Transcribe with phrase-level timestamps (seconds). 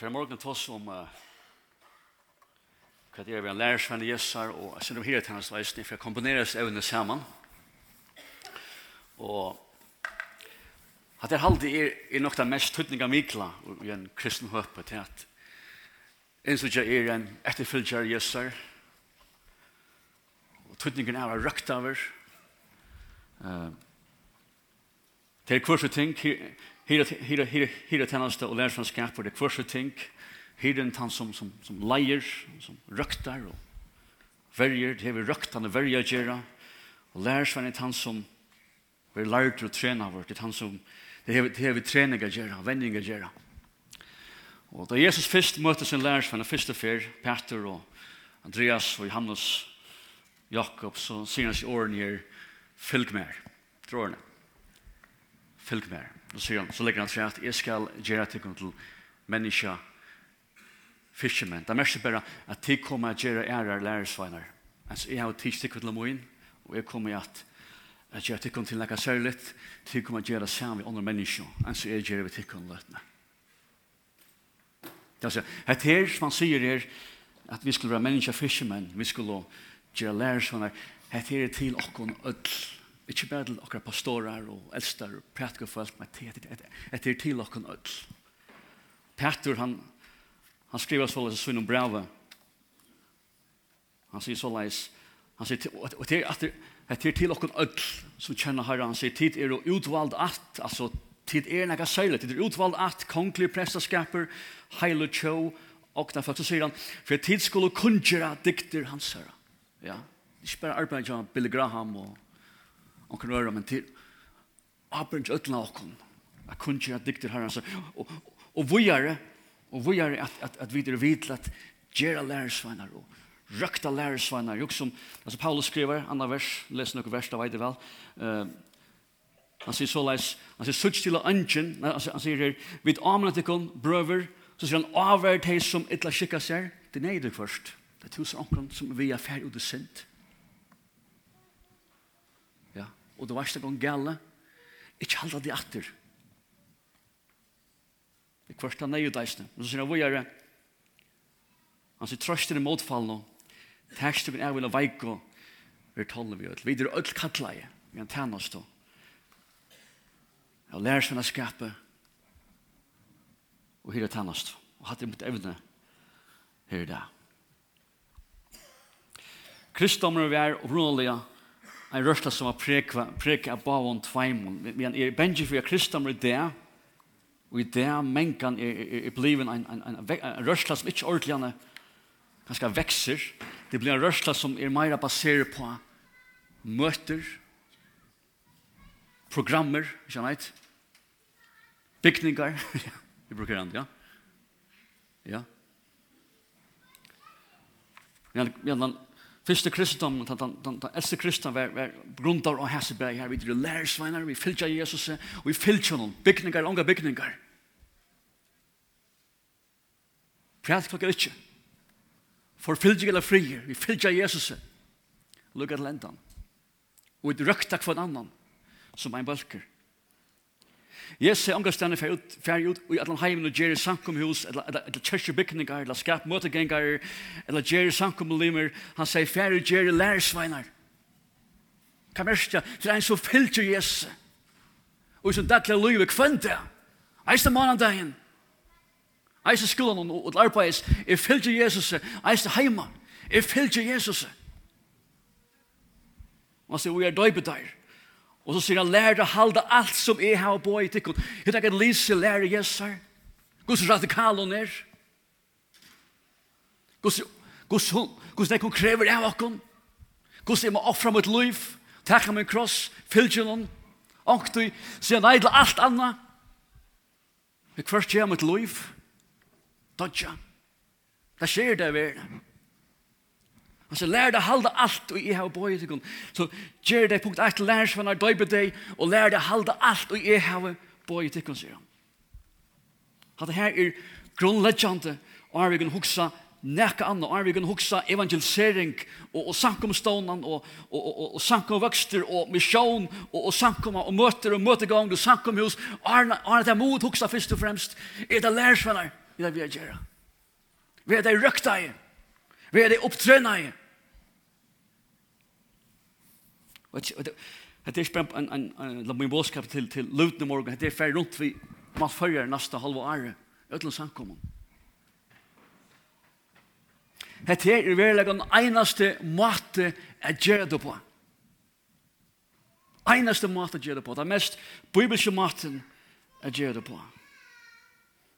[0.00, 1.08] hver morgen tås om uh,
[3.12, 5.50] hva det er vi en lærersvenn i Jessar, og jeg synes om her til hans
[5.52, 7.20] leisning, for jeg kombinerer oss evne sammen.
[9.20, 9.60] Og
[11.20, 13.50] at det halde er, er nok den mest tøtninga mikla
[13.84, 15.26] i en kristen høpe til at
[16.48, 18.56] en som er en etterfylgjer i Jessar,
[20.70, 22.00] og tøtningen er røkt over.
[23.44, 23.68] Uh,
[25.48, 26.16] det er kurs ting,
[26.90, 29.92] hyretjeneste og lærersvannskap for det kvarse ting,
[30.60, 32.24] hyren tann som, som, som leier,
[32.60, 33.54] som røktar og
[34.58, 36.40] verger, det hever røktande verger gera
[37.14, 38.22] og lærersvann er tann som
[39.16, 40.76] vi lært og trener vårt, det tann han som
[41.26, 43.30] det hever, det hever treninger gera, vendinga gera.
[44.70, 47.82] Og da Jesus fyrst møtte sin lærersvann, første fyr, Peter og
[48.46, 49.66] Andreas og Johannes,
[50.50, 52.20] Jakob, så sier han her,
[52.76, 53.30] fylg mer
[53.90, 54.29] her
[55.70, 56.08] fylg mer.
[56.34, 58.72] Og sier han, så legger han til at jeg skal gjøre tilkom til
[59.30, 59.76] menneska
[61.20, 61.66] fiskemenn.
[61.66, 64.46] Det mest er bare at de kommer at gjøre ærer lærersveinar.
[64.90, 66.20] Altså, jeg har tids tilkom til moin,
[66.64, 67.44] og jeg kommer at
[68.12, 69.54] at gjøre tilkom til nekka særligt,
[69.92, 72.98] de kommer at gjøre sammen med andre menneska, altså jeg gjøre vi tilkom løtene.
[75.22, 76.80] Det er at her, som han sier her,
[77.48, 79.44] at vi skulle være menneska fiskemenn, vi skulle
[79.94, 80.70] gjøre lærersveinar,
[81.10, 82.79] Hette er til okkon öll
[83.10, 87.96] Ikke bare til okra pastorer og eldster og prætker folk, men etter til dere ødel.
[89.16, 89.80] Petter, han,
[90.70, 92.06] han skriver så leis sunnum brevet.
[94.14, 94.90] Han sier så løs,
[95.38, 97.84] han sier, og det er til dere ødel
[98.18, 100.90] som kjenner herre, han sier, tid er utvald at, altså,
[101.26, 104.30] tid er nega særlig, tid er utvald at, kongelig prestaskaper,
[104.80, 105.36] heil og tjå,
[105.98, 109.34] og derfor så sier han, for tid skulle kunngjøre dikter hans herre.
[109.82, 109.98] Ja,
[110.42, 112.18] ikke bare arbeid, Billy Graham og
[113.10, 113.84] og kan røre, men til
[114.90, 115.66] Abrinj ødla
[116.50, 117.50] Jeg kunne ikke kjera dikter herren,
[117.96, 118.08] og, og,
[118.56, 119.16] og vujare,
[119.70, 121.50] og vujare at, at, at vi er vidla at
[121.94, 123.04] gjøre lærersveinar og
[123.60, 124.92] røkta lærersveinar, jo som,
[125.24, 127.78] altså Paulus skriver, andre vers, les noen vers, da vet jeg vel,
[128.16, 128.46] uh,
[129.66, 133.42] han sier så leis, han sier sutt til ønsken, han sier her, vid amlet
[133.82, 138.10] brøver, så sier han avvært hei som etla skikka seg, det er nøydig først, det
[138.10, 140.06] er tusen omkron som vi er ferdig og det sint,
[143.20, 144.16] og det varst gong gale,
[145.00, 145.88] ikkje halda det atter.
[148.48, 149.44] Det kvarsta nei ut eisne.
[149.54, 150.24] Og så sier han, hvor gjør det?
[152.00, 153.18] Han sier, trøster i motfall nå.
[153.20, 155.18] motfallene, terstukken er vil ha veiko,
[155.94, 156.64] vi taler vi ut.
[156.64, 158.64] Vi er öll kattleie, vi er tæn oss då.
[160.70, 161.72] Jeg lærer seg å skape,
[163.84, 164.56] og hyrer tæn oss då.
[164.80, 165.56] Og hatt det mot evne,
[166.70, 167.04] her i dag.
[169.76, 171.18] Kristommerne vi er opprunnelige
[171.90, 174.60] en rørsla som har prekva, prekva av bavon tveimon.
[174.78, 176.38] Men er benji for kristam er det,
[177.50, 181.08] og i det mengan er, er, er bliven en, en, en, en rørsla som ikke
[181.10, 181.52] ordentlig henne
[182.46, 183.26] ganske vekser.
[183.70, 185.66] Det blir en rørsla som er meira baseret på
[186.62, 187.24] møter,
[189.30, 190.50] programmer, ikke vet,
[192.02, 192.58] bygningar,
[193.28, 193.84] vi bruker den, ja.
[195.26, 195.42] Ja.
[198.34, 198.94] Men, men
[199.50, 203.28] Fyrste kristendom, den, den, den den eldste kristendom var, var grundar og hæseberg her.
[203.28, 207.32] Vi drar lærersveinar, vi fylgja Jesus, og vi fylgja noen bygningar, unga bygningar.
[210.62, 211.32] Prat klokka ikke.
[212.60, 214.52] For fylgja eller frier, vi fylgja Jesus.
[215.58, 216.18] Lugga til endan.
[217.24, 218.30] Og vi røkta kvann annan
[218.94, 219.64] som ein bølker.
[221.20, 225.94] Jesus er ångestene fer ut, ut i alle heimen og gjør sankumhus, eller kjørsjebygninger, eller
[225.94, 226.98] skap møtegengar,
[227.48, 228.70] eller gjør sankumlimer.
[228.96, 230.68] Han sier, fer ut gjør lærersveinar.
[232.14, 232.62] Hva mest det?
[232.82, 234.08] Det er en som fylter Jesus.
[235.22, 236.58] Og som daglig liv er kvendt det.
[237.28, 238.14] Eiste morgendagen.
[239.46, 240.84] Eiste skolen og arbeids.
[241.06, 241.94] Jeg fylter Jesus.
[242.26, 242.88] Eiste heima.
[243.30, 244.26] Jeg fylter Jesus.
[246.70, 247.79] Han sier, vi er døybedeier.
[248.50, 251.18] Og så sier han, lær deg halda alt som jeg har på i tikkun.
[251.46, 252.96] Jeg tenker, Lise, lær Jesar.
[253.62, 254.72] Guds radikal hun er.
[256.98, 257.20] Guds,
[257.70, 257.92] Guds,
[258.34, 259.60] Guds nek hun krever av okkun.
[260.42, 261.60] Guds jeg må offra mitt liv.
[262.10, 263.62] Takka min kross, fylgjen hun.
[264.26, 266.10] Onktui, sier nei til alt anna.
[267.78, 268.82] Jeg kvart gjør mitt liv.
[269.94, 270.34] Dodja.
[271.38, 272.42] Det skjer det i verden.
[273.90, 276.00] Han sier, lær deg halda alt, og jeg har bøy til
[276.32, 276.46] Så
[276.86, 280.26] gjør deg punkt 1, lær seg når på deg, og lær deg halda alt, og
[280.26, 280.76] jeg har
[281.06, 281.86] bøy til sier han.
[283.40, 283.90] At det her er
[284.38, 285.16] grunnleggjante,
[285.50, 286.28] og er vi kan huksa
[286.62, 288.94] nekka anna, og er vi kan huksa evangelisering,
[289.32, 294.14] og, og samkomstånan, og, og, og, og og samkomvøkster, og misjon, og, og sankum og
[294.14, 297.98] møter, og møtegang, og samkomhus, og er det mot huksa først og fremst,
[298.28, 299.98] er det lær seg lærsvenner, er det vi er gjerra.
[301.06, 301.90] Vi er det røkta i,
[302.70, 303.70] vi er det opptrøyna i,
[306.94, 310.96] Det er ikke bare en, en, en, min bådskap til, til Lutne morgen, det er
[310.96, 311.54] ferdig rundt vi
[311.98, 313.34] man følger neste halve året,
[313.70, 314.38] Øtlen samkommet.
[317.46, 319.92] Det er virkelig den eneste måte
[320.24, 320.96] jeg gjør det på.
[323.10, 324.14] Eneste måte jeg gjør det på.
[324.14, 324.58] Det er mest
[324.92, 325.82] bibelske måten
[326.44, 326.98] jeg gjør det på.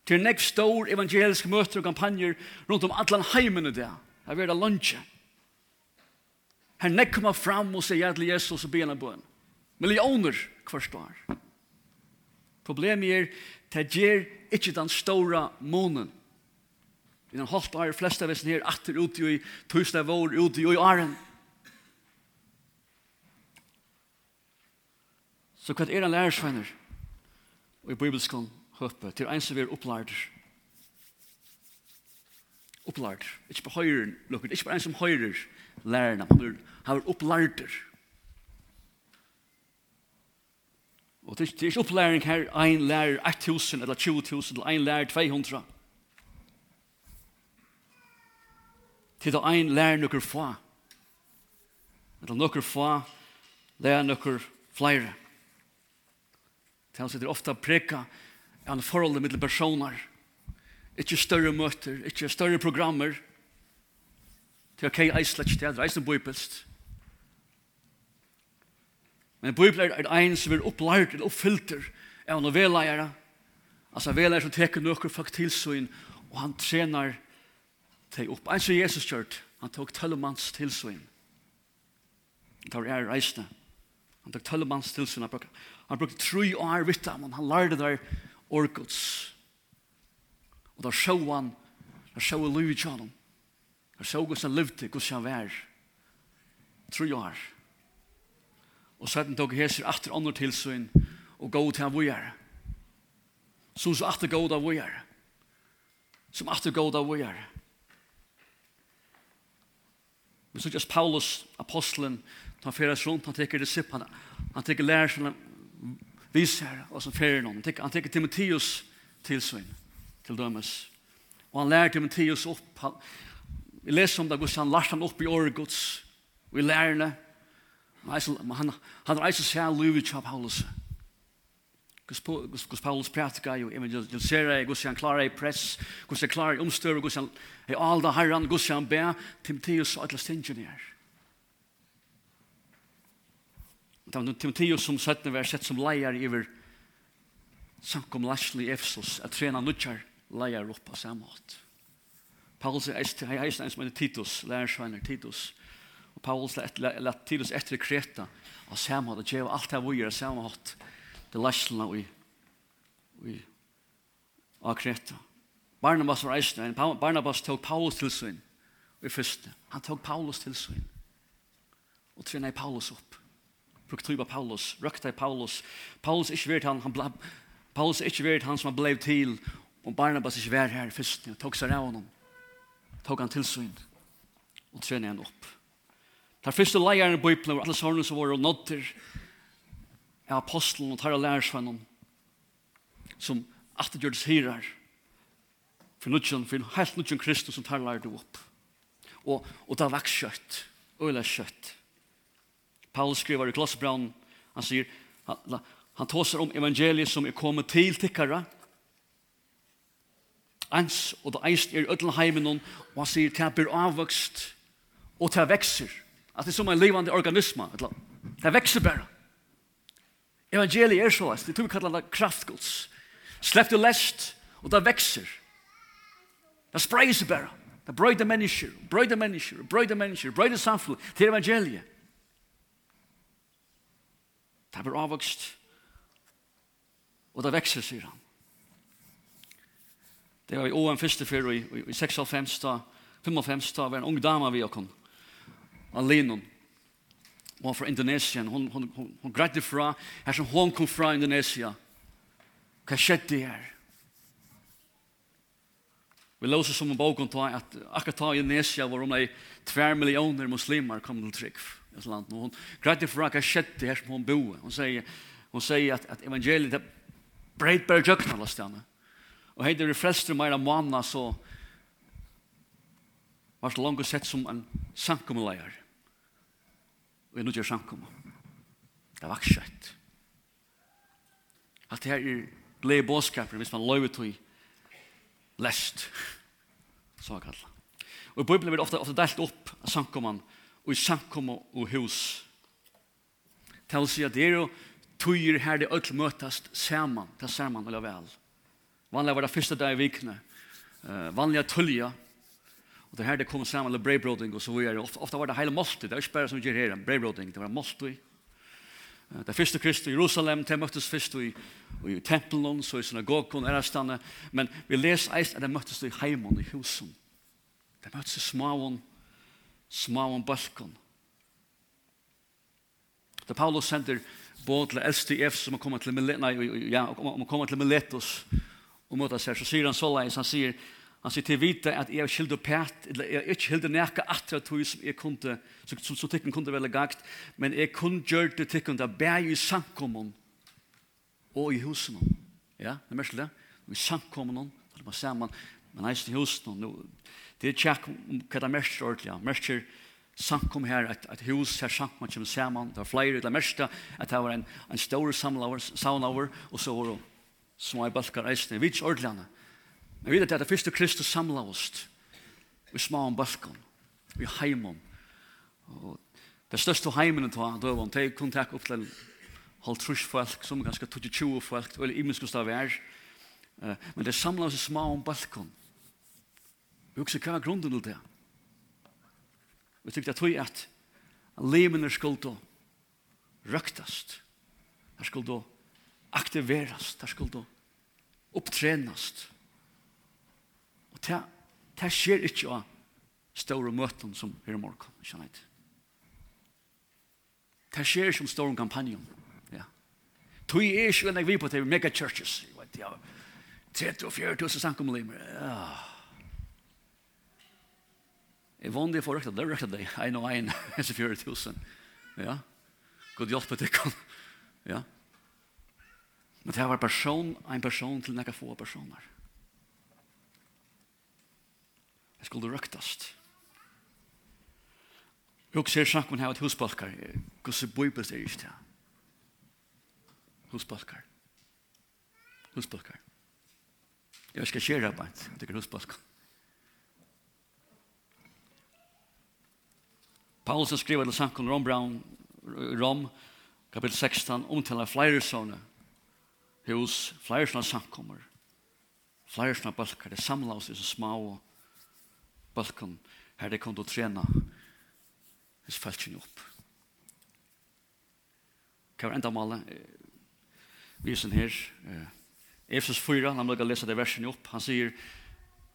[0.07, 2.35] Til nekst stor evangeliske møter og kampanjer
[2.71, 3.75] rundt om alle heimene der.
[3.75, 3.91] det.
[4.27, 4.99] Er veldig lunsje.
[6.83, 9.21] Her nekk kommer fram og sier til Jesus og bena bøn.
[9.83, 10.35] Millioner
[10.67, 11.15] kvarst år.
[12.67, 13.29] Problemet er,
[13.75, 14.25] det gjør
[14.55, 16.11] ikke den store månen.
[17.31, 19.39] Vi har holdt av fleste av oss her, atter ute i
[19.71, 21.15] tusen av år, ute i åren.
[25.63, 26.69] Så hva er en lærersvenner?
[27.87, 28.51] Og i bibelskan
[28.81, 30.13] høpe, til en som er opplært.
[32.91, 33.25] Opplært.
[33.49, 34.51] Ikke på høyre, lukker.
[34.51, 35.39] Ikke på en som høyrer,
[35.85, 36.27] lærerne.
[36.29, 37.71] Han har opplærter.
[41.27, 45.63] Og det er ikke opplæring her, en lærer 1.000 eller 20.000, eller en lærer 200.
[49.21, 50.49] Til da en lærer noen få.
[52.23, 52.89] Eller noen få
[53.79, 54.41] lærer noen
[54.75, 55.13] flere.
[56.93, 58.03] Til han sitter ofte preka
[58.69, 59.95] en forhold mellom personer.
[60.99, 63.15] Ikke større møter, ikke større programmer,
[64.83, 66.57] Det er ok, jeg slett ikke det, reisende bøybelst.
[69.41, 71.85] Men bøybel er en som er opplært eller oppfylter
[72.27, 73.05] av noen veleiere,
[73.95, 75.87] altså veleiere som teker noen folk til sin,
[76.33, 77.15] og han trener
[78.11, 78.51] til opp.
[78.51, 80.99] En som Jesus kjørt, han tok tøllemanns til sin.
[82.67, 83.47] Det var er reisende.
[84.27, 85.47] Han tok tøllemanns til sin, han brukte,
[85.87, 88.03] han brukte tre år vitt av, men han lærte der
[88.51, 89.31] orgods.
[90.75, 91.55] Og da sjå han,
[92.17, 93.13] da sjå Louis John,
[94.03, 95.53] Han så hvordan han levde, hvordan han var.
[96.91, 97.43] Tror jeg her.
[98.99, 100.89] Og så hadde han tog heser atter andre tilsyn
[101.39, 102.33] og gå til han vågjere.
[103.77, 105.05] Som så atter gå til vågjere.
[106.33, 107.45] Som atter gå til vågjere.
[110.53, 112.23] Vi så just Paulus, apostelen,
[112.65, 114.03] han fyrir rundt, han teker disipp, han
[114.55, 115.35] han teker lærerne,
[116.33, 117.63] viser og som fyrir noen.
[117.79, 118.85] Han teker Timotheus
[119.23, 119.65] tilsyn
[120.27, 120.91] til dømes.
[121.53, 122.85] Og han lærer Timotheus opp,
[123.83, 126.05] Vi leser om det hvordan han lars han opp i året gods,
[126.53, 127.13] Vi lærer det.
[128.05, 128.73] Han,
[129.07, 130.59] han reiser seg av livet av Paulus.
[132.07, 135.79] Guds Paulus pratika jo evangelisera, Guds han klarer i press,
[136.11, 137.31] Guds han klarer i omstør, Guds han
[137.69, 139.15] er alda herran, Guds han ber,
[139.47, 140.89] Timotheus og alle stingene her.
[144.13, 146.45] Det var Timotheus som satt var sett som leier iver
[147.83, 150.03] samkom Lashley Efsos, at trena nutjar
[150.37, 151.63] leier opp på samme måte.
[152.63, 155.55] Paulus er eisen en som heter Titus, lærersveiner Titus.
[156.15, 158.29] Og Paulus lett Titus etter Kreta,
[158.71, 160.77] og samme hatt, og djeva alt her vujer, samme hatt,
[161.33, 162.05] det lærsene og i
[164.63, 165.19] av Kreta.
[165.83, 168.39] Barnabas var eisen, Barnabas tog Paulus til sin,
[169.01, 170.85] og i første, han tog Paulus til sin,
[172.17, 173.19] og trinna i Paulus opp.
[173.91, 175.63] Brukt tryba Paulus, røkta i Paulus.
[176.03, 177.19] Paulus er ikke vært han, han blab,
[177.75, 179.41] Paulus er ikke vært han som han blev til,
[179.83, 182.07] og Barnabas er ikke vært her i første, tog seg av honom
[183.07, 183.73] tog han til sin
[184.73, 185.49] og trener han opp.
[186.43, 188.87] Den første leierne i Bibelen var alle sårene som var og nådder
[190.31, 191.81] av apostelen og tar og lærersvennen
[193.23, 193.45] som
[193.79, 194.71] alltid gjør det sirer
[196.03, 198.41] for nudgen, for helt nudgen Kristus som tar og lærer det opp.
[199.23, 200.59] Og, og det er vaks kjøtt,
[200.99, 201.77] øyla kjøtt.
[202.93, 204.09] Paulus skriver i Klossbraun,
[204.57, 204.89] han sier,
[205.29, 205.63] han,
[206.01, 208.43] han tåser om evangeliet som er kommet til tikkere,
[210.73, 212.61] ans og det eist er ødelen heimen og
[212.97, 214.55] han sier det blir avvokst
[215.21, 215.91] og det vekser
[216.35, 217.69] at det er som en levande organisme
[218.43, 219.07] det vekser bare
[220.53, 222.89] evangeliet er så det tror vi kallar det kraftgods
[223.41, 225.29] slepp du lest og det vekser
[226.73, 227.51] det spreier seg bare
[227.87, 231.83] det brøyde mennesker brøyde mennesker brøyde mennesker brøyde samfunn til evangeliet.
[234.73, 235.51] Det blir avvokst
[237.35, 238.22] og det vekser sier han
[240.53, 242.75] Det var i åen første fyr i, i, i 96 da,
[243.25, 244.85] 55 da, var en ung dame vi kom.
[245.97, 246.43] Alinon.
[247.63, 248.51] Og hun fra Indonesien.
[248.53, 249.95] Hon, hon, hon, hon greide fra,
[250.27, 251.73] her som hon kom fra Indonesia.
[252.85, 253.65] Hva skjedde her?
[256.45, 259.31] Vi låser som en bok om at akkurat ta i Indonesia var om det
[259.65, 261.65] tver millioner muslimer kom til trygg
[261.97, 262.29] i et land.
[262.29, 264.41] Og hun greide fra hva skjedde her som hon bo.
[264.61, 265.09] Hon sier,
[265.49, 266.89] hon sier at, at evangeliet er
[267.57, 268.85] breit bare jøkken alle stedene.
[269.57, 271.31] Og hei, det er frelster meira måna, så
[273.63, 274.65] var det langt sett som en
[274.99, 275.75] sankumleier.
[277.33, 278.03] Og jeg nå gjør sankum.
[279.21, 279.91] Det var ikke skjøtt.
[281.93, 282.41] Alt det her er
[282.83, 284.33] glede båskaper, hvis man løyver til
[285.63, 286.09] lest,
[287.21, 287.69] så jeg kallet.
[288.35, 290.41] Og i Bibelen blir ofte, ofte delt opp av sankumman,
[290.83, 292.43] og i sankum og hus.
[293.87, 294.71] Det vil si at det er jo
[295.21, 298.31] tøyer her det ødel møtast saman, det er saman, eller vel.
[299.13, 300.37] Vanliga var det första dag i vikna.
[301.09, 302.13] Uh, vanliga tulja.
[302.95, 304.99] Och det här det kom samman med brevbroding och så vidare.
[304.99, 306.11] Ofta, ofta var det hela måltid.
[306.11, 307.51] Det var inte bara som gör här, brevbroding.
[307.51, 308.17] Det var måltid.
[309.35, 311.55] Uh, det första Kristus i Jerusalem, det möttes först i,
[312.09, 314.19] i tempeln, så i synagogon, ärastanne.
[314.51, 317.15] Men vi läser eist att det möttes i heimen i husen.
[318.01, 319.03] Det möttes i småan,
[319.89, 320.97] småan balkon.
[323.47, 324.19] Det Paulus sender
[324.67, 327.07] både til Elsti Efs som kommer til Miletus, ja,
[327.49, 328.47] kommer til Miletus,
[329.13, 330.73] og mot oss her, så sier han så leis, han sier,
[331.23, 334.81] han sier til vite at jeg skilder pæt, eller jeg ikke skilder nekka atra tog
[334.89, 337.21] som jeg kunne, som, som, som tikkun kunne velge gagt,
[337.61, 340.33] men jeg kunne gjøre det tikkun da bæg i samkommun
[341.53, 342.17] og i husen.
[342.81, 343.51] Ja, det er mest det.
[343.93, 345.53] I samkommun, det er sammen,
[345.93, 346.95] men eisen i husen, nu,
[347.61, 348.17] det er tjekk om
[348.49, 349.85] hva det er mest ordentlig, mest er
[350.41, 353.85] samkom her, at, at hus her samkom kommer saman, det er flere, det er mest
[353.85, 357.19] at det var en, en stor samlaver, og så var det
[357.83, 359.47] som er balkar eisne, vi er
[360.23, 362.07] Men vi vet at det fyrste Kristus samla oss
[362.95, 363.77] i små om balkan,
[364.39, 364.99] i heimom.
[365.87, 366.21] Og
[366.71, 369.07] det største heimen ta, då var det kun takk opp til
[369.83, 373.01] halv trus folk, som ganske 22 folk, eller imensk hos det.
[374.15, 375.73] Men det samla oss i små om balkan.
[377.15, 378.19] Vi husker hva er grunden til det.
[380.05, 380.87] Vi tykte at vi at
[381.59, 382.55] limene skulle da
[383.67, 384.41] røktast.
[385.19, 385.61] Det skulle da
[386.33, 387.21] aktiverast.
[387.21, 387.65] Det skulle da
[388.59, 389.47] opptrenast.
[391.13, 391.41] Og det,
[392.01, 392.89] det skjer ikke av
[393.59, 395.63] store møten som er i morgen, ikke sant?
[397.93, 399.21] Det skjer som store kampanjen.
[399.73, 399.85] Ja.
[400.71, 403.13] Tui er ikke enn jeg vi på til mega churches, jeg vet, ja.
[403.93, 405.77] 30 og 40 tusen sankomlimer, ja.
[408.83, 411.37] Jeg vann det for røkta, det er røkta deg, en og en, en og 4
[411.45, 411.77] tusen.
[412.41, 412.57] Ja.
[413.37, 414.15] God hjelp til deg, ja.
[414.97, 415.03] Ja.
[416.65, 419.29] Men det var person, en person til nekka få personer.
[422.39, 423.33] Det skulle røktast.
[425.75, 427.11] Jeg ser snakk om her at husbalkar,
[427.63, 428.73] hvordan bøybels er ikke det.
[430.71, 431.23] Husbalkar.
[432.75, 433.19] Husbalkar.
[434.55, 436.19] Jeg skal kjere arbeid, det er husbalkar.
[440.65, 442.25] Paulus skriver til Sankon Rom Brown,
[443.01, 443.27] Rom,
[443.93, 445.81] kapitel 16, omtaler flere sånne
[446.89, 448.43] hos flere sånne samkommer,
[449.47, 451.59] flere sånne balkar, det samlet oss i så små
[452.75, 453.19] bølken,
[453.61, 454.43] her det kom til å trene
[455.87, 456.63] hos følelsene opp.
[459.19, 459.91] Hva var enda malet?
[461.23, 461.75] Vi er sånn her,
[462.91, 465.13] Efesus 4, han må lese det versen opp, han sier,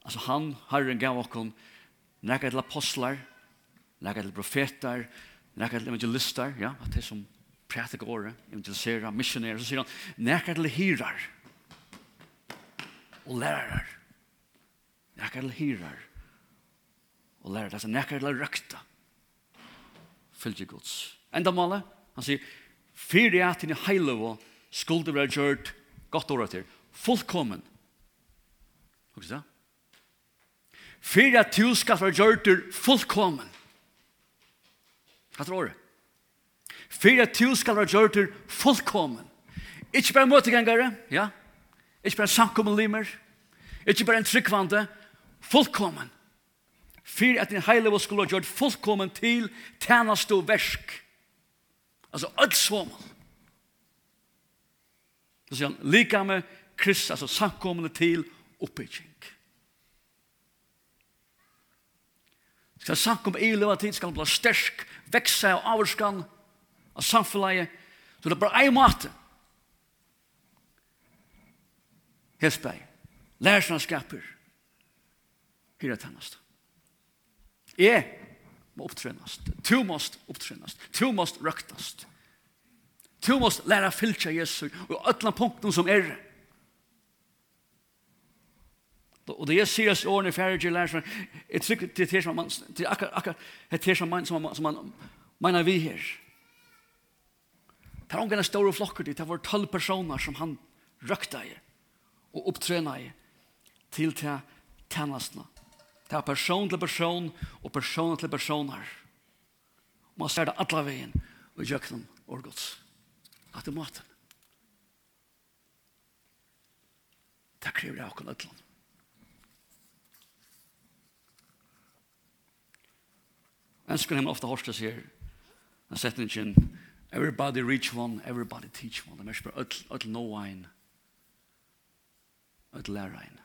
[0.07, 1.33] altså han, Herren gav oss
[2.23, 3.19] nekket til apostlar,
[3.99, 5.03] nekket til profetar,
[5.59, 7.25] nekket til evangelister, ja, at det som
[7.67, 11.19] prætik året, evangelisera, missionera, så sier han, nekar til hirar
[13.27, 13.87] og lærarar.
[15.19, 15.97] Nekar til hirar
[17.43, 17.73] og lærarar.
[17.73, 18.79] Altså nekar til røkta.
[20.37, 20.93] Fylgje gods.
[21.35, 21.81] Enda male,
[22.15, 22.43] han sier,
[22.97, 25.73] fyrir at hinn i heilov og skulde vera gjørt
[26.13, 27.63] godt året til, fullkommen.
[29.13, 29.43] Hva er det?
[31.01, 33.49] Fyrir at du skal vera gjørt fullkommen.
[35.35, 35.83] Hva er året?
[36.89, 39.25] for at du skal være gjort til fullkommen.
[39.93, 41.27] Ikke bare møtegangere, ja?
[42.03, 43.05] Ikke bare samkommen limer,
[43.87, 44.87] ikke bare en tryggvande,
[45.41, 46.11] fullkommen.
[47.03, 51.03] For at din heile heilige skulle ha gjort fullkommen til tjeneste og versk.
[52.13, 53.03] Altså, alt sammen.
[55.49, 56.41] Så sier han, lika med
[56.77, 58.25] Kristus, altså samkommen til
[58.59, 59.13] oppbygging.
[62.79, 66.36] Skal samkommen i løpet tid skal han bli sterk, vekse av avskan, og
[66.97, 67.69] av samfunnet,
[68.21, 69.11] så det er bare en måte.
[72.41, 72.81] Hesberg,
[73.39, 74.25] lærsene skaper,
[75.81, 76.39] hyrer tennast.
[77.77, 78.05] Jeg
[78.77, 82.07] må opptrennast, to måst opptrennast, to måst røktast.
[83.25, 86.17] To måst læra fylkja Jesus, og ötlan punkten som er det.
[89.27, 91.01] Og det jeg sier i årene i færre til lærere,
[91.51, 94.63] jeg trykker til det som man, til akkurat, akkurat, det som man, som man, som
[94.63, 94.93] man,
[95.39, 95.99] mener vi her.
[98.07, 99.17] Det var ungen en stor flokker dit.
[99.17, 100.57] Det var tolv personer som han
[101.03, 101.53] røkta i
[102.33, 103.07] og opptrena i
[103.91, 104.39] til til
[104.89, 105.43] tjenestene.
[106.07, 107.31] Det er person til person
[107.63, 108.85] og person til personer.
[110.15, 111.15] Man ser det alle veien
[111.57, 112.77] og gjøkken og gods.
[113.53, 114.03] At det måten.
[117.59, 118.63] Det krever jeg akkurat et land.
[123.87, 124.99] Ønsker henne ofte hørste sier,
[125.87, 126.55] han den setningen
[127.17, 129.17] Everybody reach one, everybody teach one.
[129.17, 130.67] Det er spør, øtl, øtl no ein,
[132.77, 133.39] øtl lærer ein.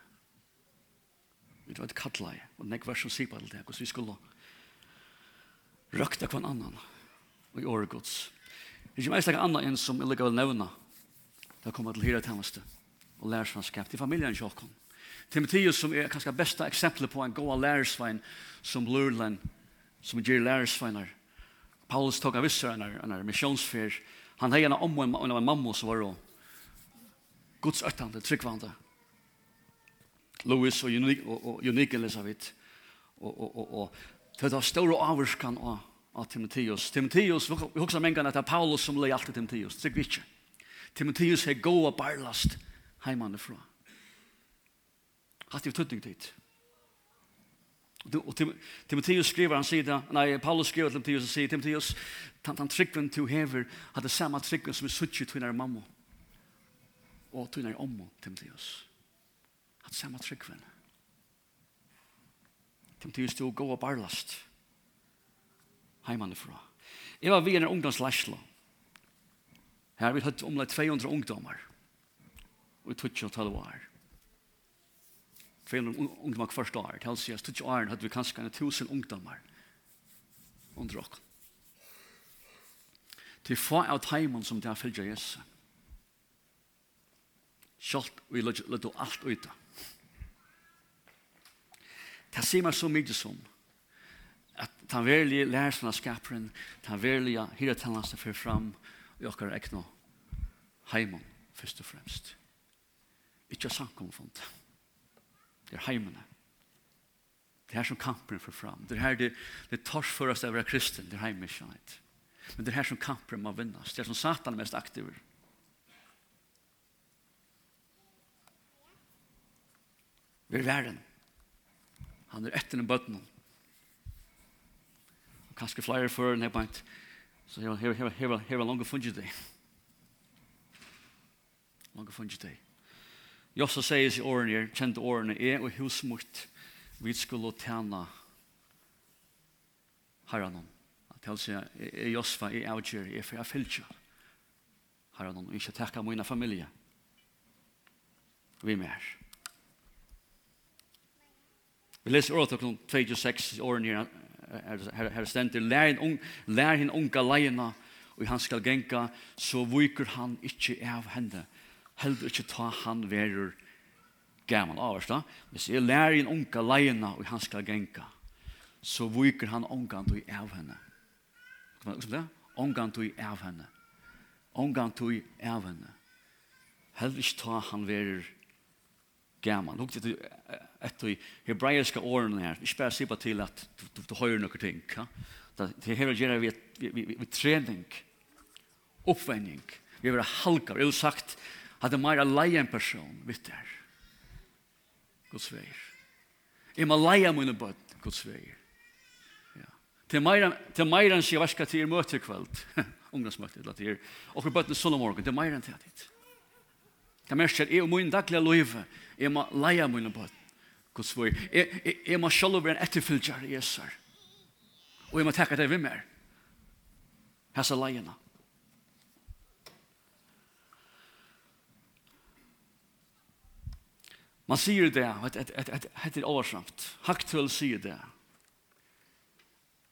[1.65, 4.17] Vi vet kattla i, og nek vers som sier på alt det, hvordan vi skulle
[5.97, 6.77] røkta kvann annan,
[7.55, 8.13] og i året gods.
[8.83, 10.69] Det er ikke mest like annan enn som jeg lukker vel nevna,
[11.63, 12.61] det er kommet til hyra tjeneste,
[13.25, 14.69] og lærersvanskap til familien Jokon.
[15.33, 18.21] Timotheus som er kanskje besta eksempel på en god lærersvein
[18.61, 19.41] som lurlen,
[20.05, 21.09] som gjør lærersveinar,
[21.93, 22.83] Paulus tog av vissar en,
[23.13, 23.93] en missionsfer.
[24.41, 26.15] Han hei en om en en, en mamma som var
[27.61, 28.71] Guds öttande, tryggvande.
[30.45, 32.53] Louis og, Unik, og, og Unik Elisabeth.
[33.21, 35.85] Og, og, og, og det var store avvurskan av,
[36.15, 36.91] av Timotheus.
[36.91, 39.77] Timotheus, vi husker mengan at det er Paulus som leie alt til Timotheus.
[39.77, 40.25] Det er ikke.
[40.95, 42.57] Timotheus er og barlast
[43.05, 43.61] heimanifrån.
[45.53, 46.33] Hatt i tøtning dit.
[48.05, 48.35] Og
[48.89, 51.93] Timotheus skriver, han sier, nei, Paulus skriver til Timotheus og sier, Timotheus,
[52.43, 55.85] tant han tryggven til hever, hadde samme tryggven som vi suttje tvinnare mamma,
[57.33, 58.73] og tvinnare omma, Timotheus.
[59.85, 60.65] Hadde samme tryggven.
[63.03, 64.35] Timotheus til å gå og barlast,
[66.11, 66.59] heimane fra.
[67.23, 68.39] Jeg var ved en ungdomslæsla.
[70.01, 71.63] Her har vi hatt omlai 200 ungdomar,
[72.83, 73.92] og i 20 og 12 år.
[75.73, 76.99] 400 ungdomar kvart år.
[77.01, 79.41] Det helst sier, stod åren hadde vi kanskje en tusen ungdomar
[80.77, 81.23] under oss.
[83.43, 85.41] Til få av teimen som det er fyllt av Jesu.
[87.83, 89.49] Kjalt vi lødde alt ut
[92.33, 93.35] Det sier meg så mye som
[94.63, 96.53] at den verlige lærelsen av skaperen,
[96.87, 98.71] den verlige hyretellansen fyrir fram
[99.21, 99.83] i okkar ekna
[100.93, 102.35] heimann, først og fremst.
[103.51, 104.31] Ikke samkomfond.
[104.39, 104.62] Ikke
[105.73, 106.21] Det er heimene.
[107.65, 108.81] Det er her som kampen får fram.
[108.85, 109.31] Det er her det,
[109.71, 111.07] det tors for oss å være kristen.
[111.09, 111.95] Det er heimekjenhet.
[112.53, 113.95] Men det er her som kampen må vinnas.
[113.97, 115.09] Det er som satan er mest aktiv.
[120.53, 120.99] Vi er verden.
[122.35, 123.17] Han er etter den bøtten.
[125.49, 126.69] Og kanskje flere før enn jeg bare
[127.49, 129.33] Så jeg har langt funnet det.
[131.97, 132.53] Langt funnet det.
[133.57, 136.47] Jossa sier i årene her, kjente årene, er og husmukt,
[137.03, 138.05] vi skulle tjene
[140.33, 140.63] herren.
[141.13, 143.99] At jeg sier, er Josfa, er avgjør, er for jeg fyllt fylker
[145.19, 146.69] herren, og ikke takka mine familie.
[148.63, 149.11] Vi er med her.
[152.05, 154.07] Vi leser året til 26 årene
[154.49, 157.73] her, her, her stender, lær, un, lær henne unga leiene,
[158.17, 161.45] og han skal genka, så viker han ikke av henne
[162.01, 163.53] heldur ikkje ta han verur
[164.49, 165.23] gaman da.
[165.51, 168.05] Hvis jeg lærer en unga leina og han skal genka,
[168.83, 170.79] så viker han ungan tog av henne.
[171.83, 172.25] Kan man det?
[172.59, 173.67] Ungan tog av henne.
[174.55, 175.93] Ungan tog av henne.
[176.99, 178.27] Heldur ikkje ta han verur
[179.43, 179.89] gaman.
[179.89, 180.17] til
[180.83, 181.15] et av
[181.47, 182.59] hebraiska årene her.
[182.63, 184.83] Ikke bare sipa til at du, du, høyre noen ting.
[184.97, 185.07] Ja?
[185.59, 187.85] Det er hever gjerra vi, vi, vi, vi trening,
[189.07, 189.63] oppvenning.
[190.03, 190.81] Vi har ha halkar.
[190.81, 191.37] Jeg har sagt,
[191.83, 193.53] hadde mer å leie en person, vet du.
[193.53, 193.71] her.
[195.33, 195.79] Guds veier.
[196.77, 198.57] Jeg må leie mine bøtt, Guds veier.
[199.59, 199.69] Ja.
[200.13, 202.63] Til mer enn jeg varsker til møte kveld,
[203.15, 203.97] ungdomsmøte, eller til
[204.35, 206.07] og for bøttene sånn om morgenen, til mer enn til ditt.
[207.29, 208.85] Det mest er, jeg og min daglige løyve,
[209.19, 210.39] jeg må leie mine bøtt,
[210.93, 211.37] Guds veier.
[211.53, 213.99] Jeg, jeg, jeg må selv være en etterfylgjere, Jesus.
[215.13, 216.05] Og jeg må takke deg ved mer.
[217.57, 218.15] Hessa leiene.
[224.53, 225.37] Man sier det, at
[226.13, 226.85] det er oversamt.
[227.07, 227.97] Haktuell sier det.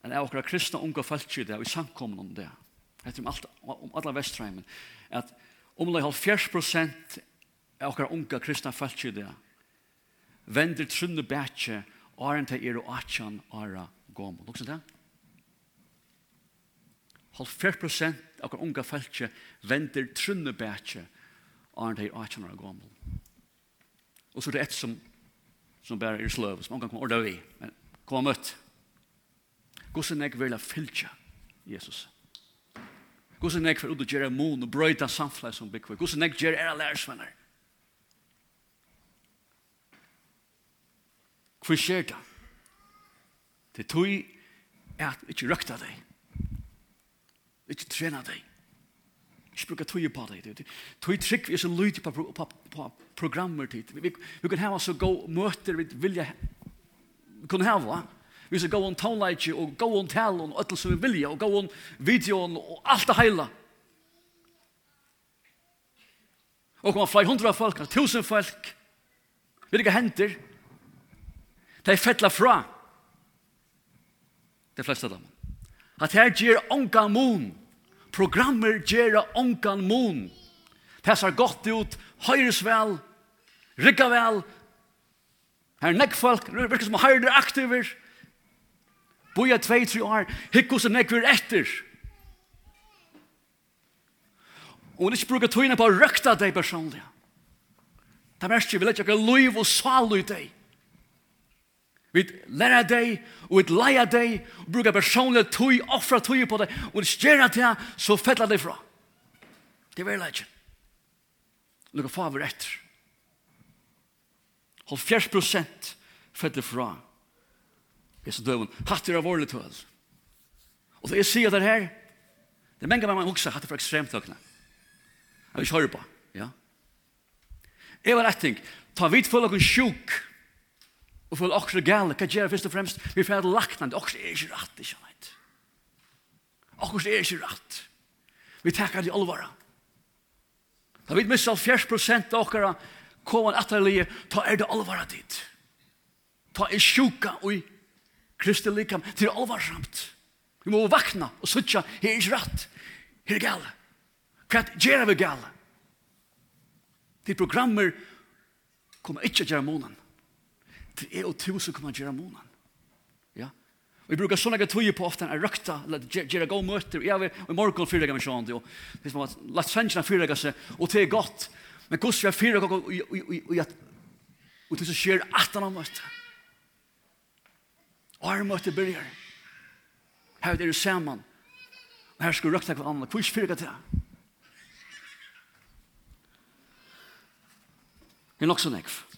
[0.05, 2.49] En av okra kristna unga falskir det, og i samkommen om det.
[3.07, 4.67] Heter om, alt, om alla Vestheimen.
[5.09, 5.33] At
[5.81, 7.17] omlag 70%
[7.81, 9.31] av okra unga kristna falskir det
[10.45, 11.81] vender trunne bætje
[12.21, 14.45] åren til er og atjan ara gommon.
[14.45, 14.77] Lukse det?
[17.41, 19.33] 70% av okra unga falskir
[19.65, 21.07] vender trunne bætje
[21.81, 23.20] åren til er og atjan åra gommon.
[24.35, 24.95] Og så er det et som,
[25.83, 27.35] som bare er sløv, som omgang kommer ordre vi.
[27.61, 27.75] Men
[28.07, 28.55] kom og møtt.
[29.91, 31.11] Hvordan jeg vil ha fylltja
[31.67, 32.09] Jesus.
[33.41, 35.97] Hvordan jeg vil gjøre mon og brøyta samfunnet som bygger.
[35.97, 37.33] Hvordan jeg gjør er lærersvenner.
[41.67, 42.17] Hvor skjer det?
[43.77, 44.07] Det tog
[44.99, 45.99] er at ikke røkta deg.
[47.71, 48.43] Ikke trena deg
[49.61, 50.67] ikke bruker tog på det.
[51.01, 53.69] Tog trygg vi er så lydig på, på, på programmer.
[53.71, 56.27] Vi, vi kan ha så gå møter vi vilja
[57.49, 58.03] kunne hava.
[58.51, 61.39] Vi skal gå om tonelage og gå om talen og alt som vi vilja og
[61.39, 61.69] gå om
[61.99, 63.47] videoen og alt det heila.
[66.81, 68.75] Og kommer flere hundra folk, tusen folk.
[69.69, 70.37] Vi vet ikke henter.
[71.87, 72.63] De fettla fra.
[74.77, 75.27] De fleste av dem.
[76.01, 77.51] At her gjør onka mun
[78.13, 80.29] programmer gjøre onkan mon.
[81.05, 82.99] Det ser godt ut, høyres vel,
[83.81, 84.43] rikka vel.
[85.81, 87.89] Her nekk folk, virker som høyre aktiver.
[89.37, 91.71] Boja 2-3 år, hikk hos nekk vir etter.
[94.99, 97.01] Og hun ikke bruker tøyene på å røkta deg personlig.
[98.37, 100.51] Det er mest ikke, vi lett ikke liv og sal i deg.
[102.15, 102.25] Vi
[102.59, 107.03] lærer deg, og vi leier deg, og bruker personlig tøy, offra tøy på deg, og
[107.03, 108.75] det skjer at jeg, så fettler deg fra.
[109.95, 110.43] Det er veldig leit.
[111.95, 112.73] Lukka faver etter.
[114.91, 115.93] Hold fjers prosent
[116.35, 116.89] fettler fra.
[118.27, 119.63] Jeg så døven, hatter av vårlig tøy.
[121.01, 121.87] Og det jeg sier det her,
[122.81, 124.39] det er mange ganger man hukser for ekstremt tøkene.
[125.51, 126.03] Jeg vil ikke høre på,
[126.39, 126.51] ja.
[128.03, 128.59] Jeg var retting,
[128.99, 130.30] ta vidt følge og sjuk, ja
[131.31, 133.03] Og føler okkur gale, hva gjør først og fremst?
[133.15, 135.31] Vi får lagt laknande, okkur er ikke rett, ikke sant?
[136.81, 137.83] Okkur er ikke rett.
[138.65, 139.49] Vi takker det alvara.
[141.07, 142.75] Da vi missar 40 prosent av okkara
[143.27, 145.39] kovan atterlige, ta er det alvara dit.
[146.57, 147.63] Ta er sjuka og i
[148.41, 150.07] Kristi likam, det er alvarsamt.
[150.65, 152.67] Vi må vakna og sutja, her er ikke rett,
[153.29, 153.73] her er gale.
[154.51, 155.51] Hva gjør vi gale?
[157.29, 157.93] De programmer
[159.05, 160.00] kommer ikke å gjøre månen
[161.01, 162.51] til jeg og tusen kommer gjøre månen.
[163.39, 163.49] Ja?
[164.07, 167.23] Og jeg bruker sånne tøye på ofte, jeg røkta, eller gjøre gode møter, og jeg
[167.25, 168.67] vil, og i morgen fyrlegger meg sånn, og
[169.03, 171.49] hvis man har lagt svensjene fyrlegger seg, og det er godt,
[171.91, 173.73] men hvordan vi har fyrlegger og i at,
[174.71, 176.03] og til så skjer at han har møtt.
[178.21, 179.07] Og her møter begynner.
[180.45, 181.25] Her er det sammen.
[182.19, 183.73] Og her skal røkta hver annen, hvordan fyrlegger det?
[188.39, 189.10] Det er nok så nekv.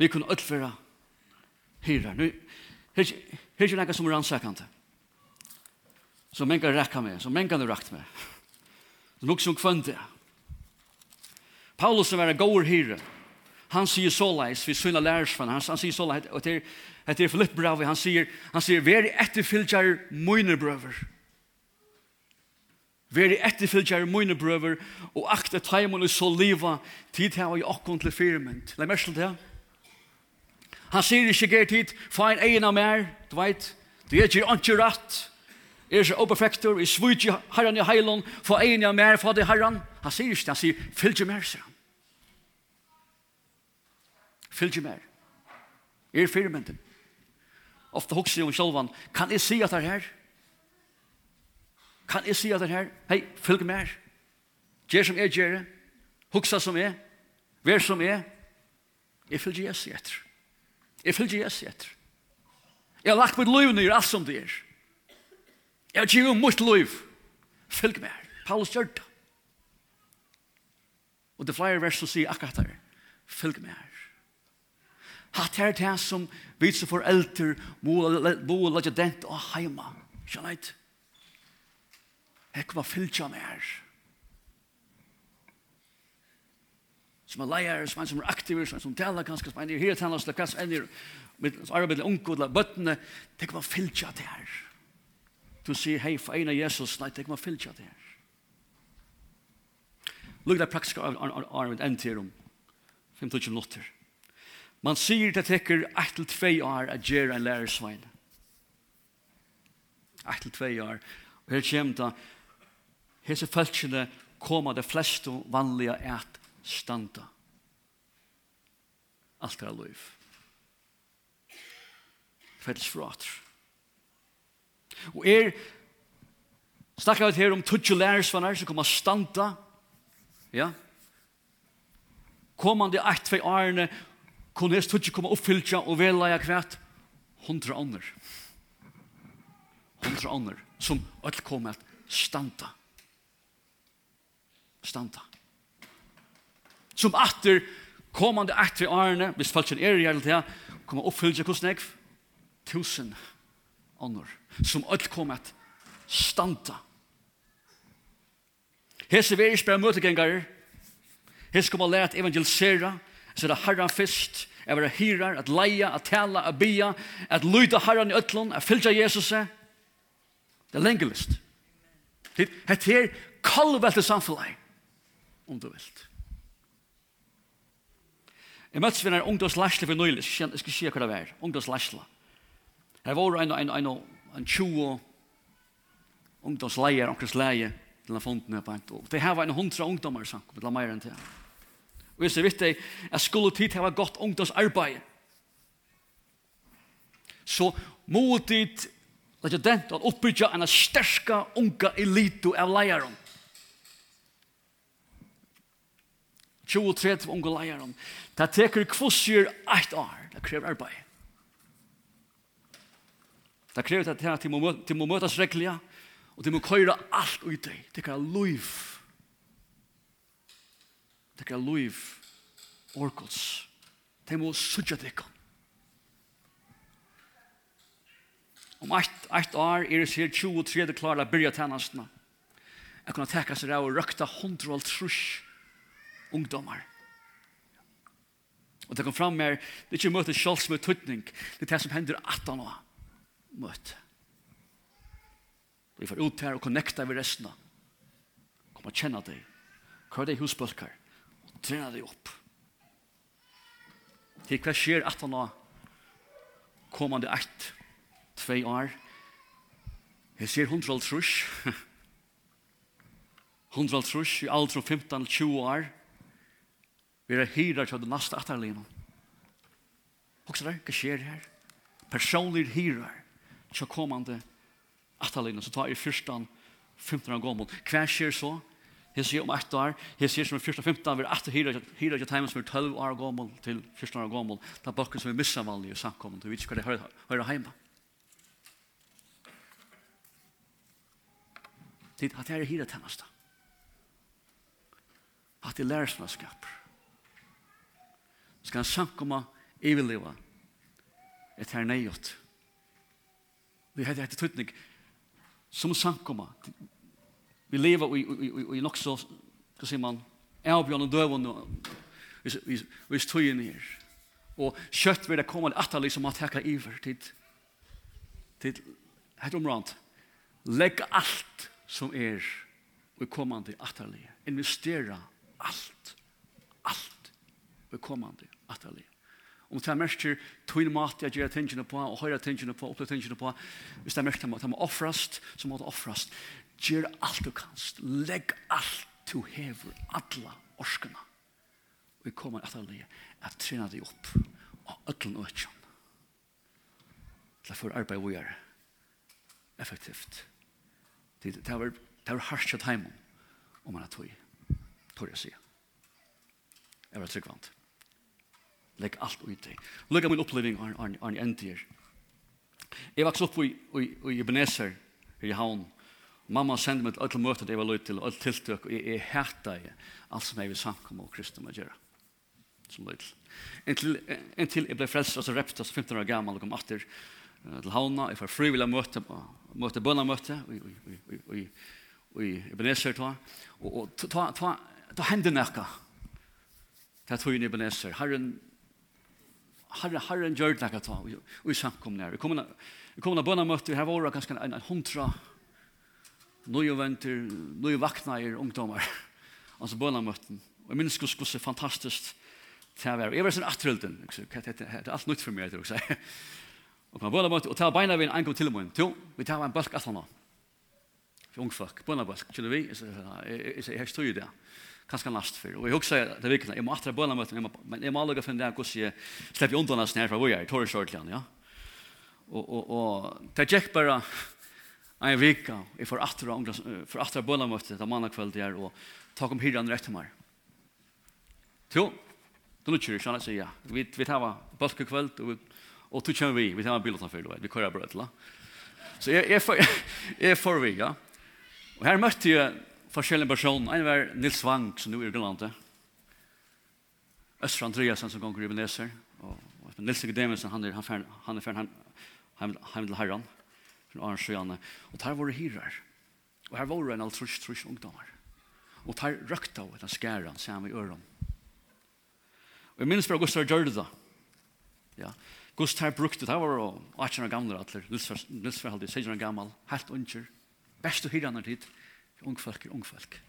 [0.00, 0.72] Vi kunne utføre
[1.84, 2.14] hyrer.
[2.16, 2.30] Nu,
[2.96, 3.12] her,
[3.58, 4.64] er ikke noe som er ansakende.
[6.32, 8.24] Som man kan rekke med, som man kan rekke med.
[9.20, 9.96] Som nok som kvønte.
[11.76, 13.02] Paulus som er en god hyrer.
[13.70, 16.56] Han sier så leis, vi syna lærersvann, han, han sier så leis, og det
[17.06, 20.96] er Filipp Bravi, han sier, han sier, veri etterfylgjar mine brøver.
[23.14, 24.80] Veri etterfylgjar mine brøver,
[25.14, 26.78] og akte teimen og så liva,
[27.14, 28.74] tid her og i okkon til firmynd.
[28.80, 29.49] Læg mersk til det, ja?
[30.90, 33.76] Han sier ikke gert hit, fein egin av mer, du veit,
[34.10, 35.18] du er ikke ikke rett,
[35.90, 39.80] er ikke oberfektor, er svujtje herran i heilon, få egin av mer, få det herran.
[40.02, 41.76] Han sier ikke, han sier, fylgje mer, sier han.
[44.50, 44.98] Fylgje mer.
[46.12, 46.78] Er firmenten.
[47.94, 50.08] Ofte hokser jeg om sjolvan, kan jeg si at det er her?
[52.10, 52.90] Kan jeg si at det her?
[53.08, 53.90] Hei, fylg mer.
[54.90, 55.60] Gjer som jeg gjer,
[56.34, 56.96] hoksa som jeg,
[57.62, 58.24] vær som jeg,
[59.30, 60.29] jeg fylgje Jesus etter.
[61.04, 61.92] Jeg fylgjer Jesus etter.
[63.04, 64.56] Jeg har lagt mitt liv nere alt som det er.
[65.94, 66.96] Jeg har givet mitt liv.
[67.70, 68.26] Fylg meg her.
[68.46, 69.06] Paulus gjør det.
[71.38, 72.74] Og det flere vers som sier akkurat her.
[73.30, 73.86] Fylg meg her.
[75.38, 76.26] Hatt her til han som
[76.60, 79.92] viser for eldre, bo og legge dent og heima.
[80.26, 80.74] Skjønner jeg ikke?
[82.56, 83.70] Jeg kommer fylgja meg her.
[87.30, 89.70] som er leier, som er som er aktiver, som er som taler kanskje, som er
[89.70, 90.88] nere, her taler, som er kanskje, enn
[91.40, 92.96] med arbeid, unge, eller bøttene,
[93.40, 94.58] tenk man fylltja til her.
[95.64, 97.96] Du sier, hei, for en av Jesus, nei, tenk man fylltja til her.
[100.48, 102.28] Lugg det praktiske arbeid enn til om
[103.20, 103.86] 15 minutter.
[104.82, 108.02] Man sier det tekker 1-2 år at gjør en lærersvein.
[110.24, 111.00] 1-2 år.
[111.46, 112.10] Og her kommer det,
[113.28, 114.06] hese følgene
[114.40, 117.26] kommer de fleste vanlige at standa.
[119.40, 120.00] Alt er lov.
[122.60, 123.24] Fælles frat.
[125.14, 125.52] Og er
[127.00, 129.54] snakker vi her om tutsi lærersvannar som kommer standa
[130.52, 130.70] ja?
[132.56, 133.88] Komande 8-2 årene
[134.52, 136.76] kunne hest tutsi komme oppfylltja og vela jeg kvært
[137.46, 138.04] hundra ånder
[140.04, 141.76] hundra ånder som alt kommer
[142.08, 142.70] standa.
[144.82, 145.29] Standa
[147.00, 147.62] som atter
[148.12, 150.42] kommande etter årene, hvis folk er i hele tida,
[150.86, 151.86] kommer oppfyllelse hos nekv,
[152.68, 153.14] tusen
[154.00, 154.28] ånder,
[154.64, 155.52] som alt kommer at
[156.10, 156.80] standa.
[159.10, 160.42] Hese vi er ikke bare møtegengare,
[161.54, 162.96] hese kommer lære at evangelisera,
[163.34, 166.92] så det er det herren fyrst, at være hyrar, at leia, at tala, at bia,
[167.30, 169.28] at lyda herren i øtlån, at fylja Jesus.
[169.28, 171.40] Det er lenge list.
[172.36, 173.08] Hette her
[173.42, 174.54] kalvelte samfunnet,
[175.48, 176.09] om du vilt.
[178.70, 182.00] Jeg møttes ved en ungdomslæsle for nøylig, jeg skal si hva det var, ungdomslæsle.
[183.04, 183.88] Her var en, en, en,
[184.36, 185.00] en 20
[186.42, 187.72] ungdomsleier, ungdomsleier,
[188.04, 189.06] til den fonden her på en tog.
[189.10, 191.14] Det her var en hundra ungdommer, sann, det var mer enn til.
[192.16, 192.80] Og jeg ser vitt deg,
[193.10, 195.00] jeg skulle tid til å ha gått ungdomsarbeid.
[197.48, 197.70] Så
[198.06, 198.86] mot dit,
[199.42, 203.16] lagt jeg den, å oppbygge en sterska unga elito av leieren.
[206.70, 207.94] 20-30 unge leieren.
[208.38, 210.28] Det teker kvossier eit år.
[210.34, 210.98] Det krever arbeid.
[213.74, 215.76] Det krever at de må, de må møtes reglige,
[216.36, 217.76] og de må køyre alt ut i.
[217.94, 218.70] Det krever liv.
[221.38, 221.98] Det krever liv.
[222.94, 223.68] Orkots.
[224.26, 225.26] De må sutja dekka.
[228.80, 232.06] Om eit, eit år er det sier 20-30 klar å byrja tennastene.
[233.04, 235.49] Jeg kunne teka seg av å røkta 100 trusk
[236.36, 236.84] ungdomar.
[238.90, 241.82] Og det kom fram mer, det er ikke møte sjals med tøtning, det er det
[241.84, 242.80] som hender at han har
[243.60, 243.94] møte.
[246.00, 247.56] Vi får ut her og connecta ved resten av.
[248.74, 249.38] Kom og kjenne deg.
[250.10, 250.90] Hva er det husbølker?
[251.52, 252.32] Og trene deg opp.
[254.48, 255.52] Til hva skjer at han har
[256.90, 257.68] kommande ett,
[258.40, 258.88] tvei år.
[260.40, 261.44] Jeg ser hundra alt trus.
[263.76, 265.84] Hundra trus i alder 15-20 år.
[267.30, 268.96] Vi er hyrer til det neste etterlignet.
[270.50, 271.44] Også der, hva skjer her?
[272.10, 273.12] Personlig hyrer
[273.70, 274.40] til kommende
[275.22, 275.62] etterlignet.
[275.62, 276.48] Så tar jeg fyrstan
[276.96, 277.68] 15 år gammel.
[277.86, 278.56] Hva skjer så?
[279.14, 281.16] Jeg sier om ett år, jeg sier som er 14-15, år.
[281.18, 284.58] vi er etter hyrer til timen som er 12 år gammel til 14 år gammel.
[284.78, 287.74] Det er bakken som er missavanlig i samkommet, vi vet ikke hva det hører hjemme.
[292.18, 293.26] Det er at jeg er hyrer tjeneste.
[295.66, 296.79] At det lærer som er skaper
[298.62, 299.42] skal samkomma
[299.80, 300.34] iveleva
[301.60, 302.32] et her neiot.
[303.94, 304.70] Vi heter etter tøytning
[305.70, 306.48] som samkomma.
[307.70, 309.16] Vi lever i, i, i, i nok så,
[309.78, 310.20] hva sier man,
[310.66, 311.68] avbjørn og døvun og
[312.44, 313.90] i støyen her.
[314.60, 317.20] Og kjøtt vil det komme at det liksom man tekker iver til
[318.60, 318.76] til
[319.40, 319.94] et omrand.
[320.68, 322.44] Legg alt som er
[323.20, 324.30] og kommande atterlige.
[324.46, 325.16] Investera
[325.60, 326.16] alt.
[326.84, 327.32] Alt
[327.92, 329.06] og kommande atterlig.
[329.70, 332.88] Om det er mest til tog mat jeg gjør tingene på, og høyre tingene på,
[332.90, 333.52] oppleve tingene på,
[334.02, 336.34] hvis det er mest til at man offrast, så må det offrast.
[336.80, 338.00] Gjør alt du kanst.
[338.02, 341.22] Legg alt du hever, alle orskene.
[342.20, 343.04] Og vi kommer atterlig
[343.46, 344.32] at trena deg opp
[344.90, 345.76] og ødlen og øtjen.
[347.64, 348.50] Til for arbeid vi gjør
[349.80, 350.46] effektivt.
[351.42, 353.12] Det er hardt kjøtt heimen
[353.84, 354.28] om man har tog,
[355.16, 355.60] tog jeg sier.
[357.10, 357.70] Jeg var tryggvant.
[359.00, 359.76] Legg alt ut i.
[360.12, 361.80] Lugga min oppleving av en endier.
[363.16, 364.94] Jeg vaks opp i, i, i Ebenezer
[365.46, 365.86] i havn.
[366.50, 369.04] Mamma sendte meg til alle møter det jeg var løy til, alle tiltøk, og jeg,
[369.06, 369.92] jeg hætta i
[370.34, 371.94] alt som jeg vil samkomme og kristne å gjøre.
[372.90, 373.36] Som løy til.
[373.90, 374.16] Inntil,
[374.58, 377.94] inntil jeg ble frelst, altså rept, altså 15 år gammel, og kom atter uh, til
[377.94, 378.28] havna.
[378.32, 379.22] Jeg var frivillig møte,
[379.78, 381.64] møte bønnermøte i,
[382.42, 383.14] i Ebenezer.
[383.18, 383.30] Ta.
[383.78, 384.74] Og, og ta, ta, ta,
[385.14, 385.86] ta hendene nekka.
[387.30, 388.18] Ta tog inn i Ebenezer.
[388.18, 388.56] Herren
[389.90, 394.06] har Herren gjør det ikke ta, og i kom ner Vi kom til bønnemøte, her
[394.06, 395.32] var det ganske en, en hundra
[396.66, 397.42] nya venter,
[397.82, 399.02] nye vakneier, ungdommer.
[399.80, 400.60] Altså bønnemøten.
[400.84, 402.34] Og och minns skulle det fantastisk
[402.96, 403.34] til å være.
[403.34, 406.18] Jeg var sånn atrølten, det det allt nytt för mig tror jeg.
[407.12, 408.92] och man til bønnemøte, og ta beina vi en gång till min.
[408.98, 410.24] Jo, vi tar en bølg etter nå.
[411.50, 412.88] For ung folk, bønnemøte, kjenner vi?
[412.88, 414.48] Jeg sier, står ju där
[415.10, 415.74] kanskje last for.
[415.80, 418.44] Og jeg husker det er vikene, jeg må atre bøna møte, men jeg må alle
[418.44, 419.14] finne det hvordan jeg
[419.50, 421.42] slipper undan oss nærfra hvor jeg er, tårer kjørtligene, ja.
[422.50, 424.18] Og, og, og det gikk bare
[425.20, 426.56] en vika, jeg får atre,
[427.10, 428.94] for atre bøna møte, det mandag kveld der, og
[429.38, 430.30] ta om hyrjan rett til meg.
[431.94, 432.08] Jo,
[432.86, 433.68] det lukker ikke, han sier, ja.
[433.90, 434.42] Vi, vi tar
[434.80, 438.24] bølke kveld, og, og tog kjønner vi, vi tar bil utenfor, vi kører brød til,
[439.20, 439.88] Så jeg, jeg, jeg,
[440.40, 441.12] jeg, får vi, ja.
[441.98, 442.78] Og her møtte jeg,
[443.14, 443.94] forskjellige personer.
[443.94, 445.72] En var Nils Vang, som nå er i Irlandet.
[447.60, 449.10] Østra Andreasen, som gonger i Beneser.
[449.40, 451.90] Og, og Nils Egedemensen, han er, han fern, han er fern, han,
[452.60, 453.46] heim, heim til herran,
[454.12, 454.78] fra Arne Sjøane.
[455.12, 455.98] Og der var det hyrer.
[456.70, 458.28] Og her var det en alt trus, trus ungdommer.
[459.06, 461.22] Og der røkta av etter skæren, sammen i øren.
[462.94, 464.06] Og jeg minnes fra Gustav gjør det da.
[465.18, 465.32] Ja.
[465.76, 466.76] Gustav brukte, det var
[467.18, 470.44] 18 år gamle, Nils var alltid 16 år gammel, helt unger.
[471.00, 471.86] Best å hyre han er tid
[472.46, 473.40] ungfolk er ungfolk.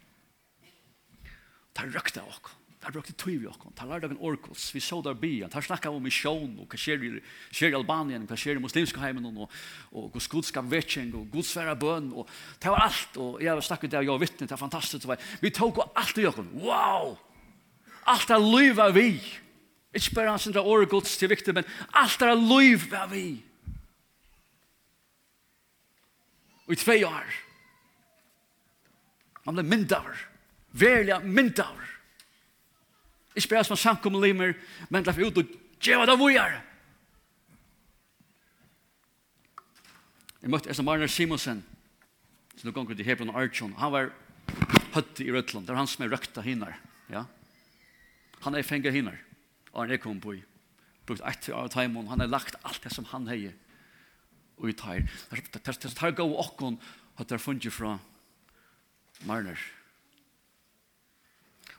[1.72, 2.58] Det er røkta av okkur.
[2.82, 3.58] Det er tøy vi oss.
[3.62, 4.64] Det er av en orkos.
[4.74, 5.46] Vi så der bia.
[5.46, 7.10] Det snakka om misjon og hva skjer i,
[7.54, 9.52] skjer i Albanien, hva skjer i muslimske heimen og,
[9.94, 12.10] og hva skudskap vetjeng og gudsfæra bøn.
[12.10, 12.26] Og,
[12.58, 13.20] det var alt.
[13.22, 15.06] Og jeg har snakket der, jeg var vittne, det er fantastisk.
[15.06, 16.42] Var, vi tok alt i oss.
[16.58, 17.14] Wow!
[18.10, 19.14] Alt er liv av vi.
[19.94, 21.68] Ikke bare hans indre orkos til viktig, men
[22.02, 23.26] alt er liv av vi.
[26.66, 27.30] Og i tvei år
[29.46, 30.18] Man ble myndaver.
[30.72, 31.88] Verlig myndaver.
[33.34, 34.54] Ikke bare som samkommer limer,
[34.90, 36.60] men la for ut og djeva det er.
[40.42, 41.62] Jeg møtte Esa Marner Simonsen,
[42.56, 43.74] som nå ganger til Hebron og Archon.
[43.78, 44.10] Han var
[44.92, 46.74] høtt i Rødland, det var han som er røkta hinner.
[47.12, 47.24] Ja?
[48.42, 49.16] Han er fengt hinner,
[49.72, 50.42] og han er kommet på i.
[51.06, 53.54] Brukt ett av taimon, han har lagt alt det som han heier.
[54.58, 55.06] Og i tar.
[55.30, 56.78] Det er tar gå okkon,
[57.16, 57.96] at det er funnet fra
[59.28, 59.58] Marner.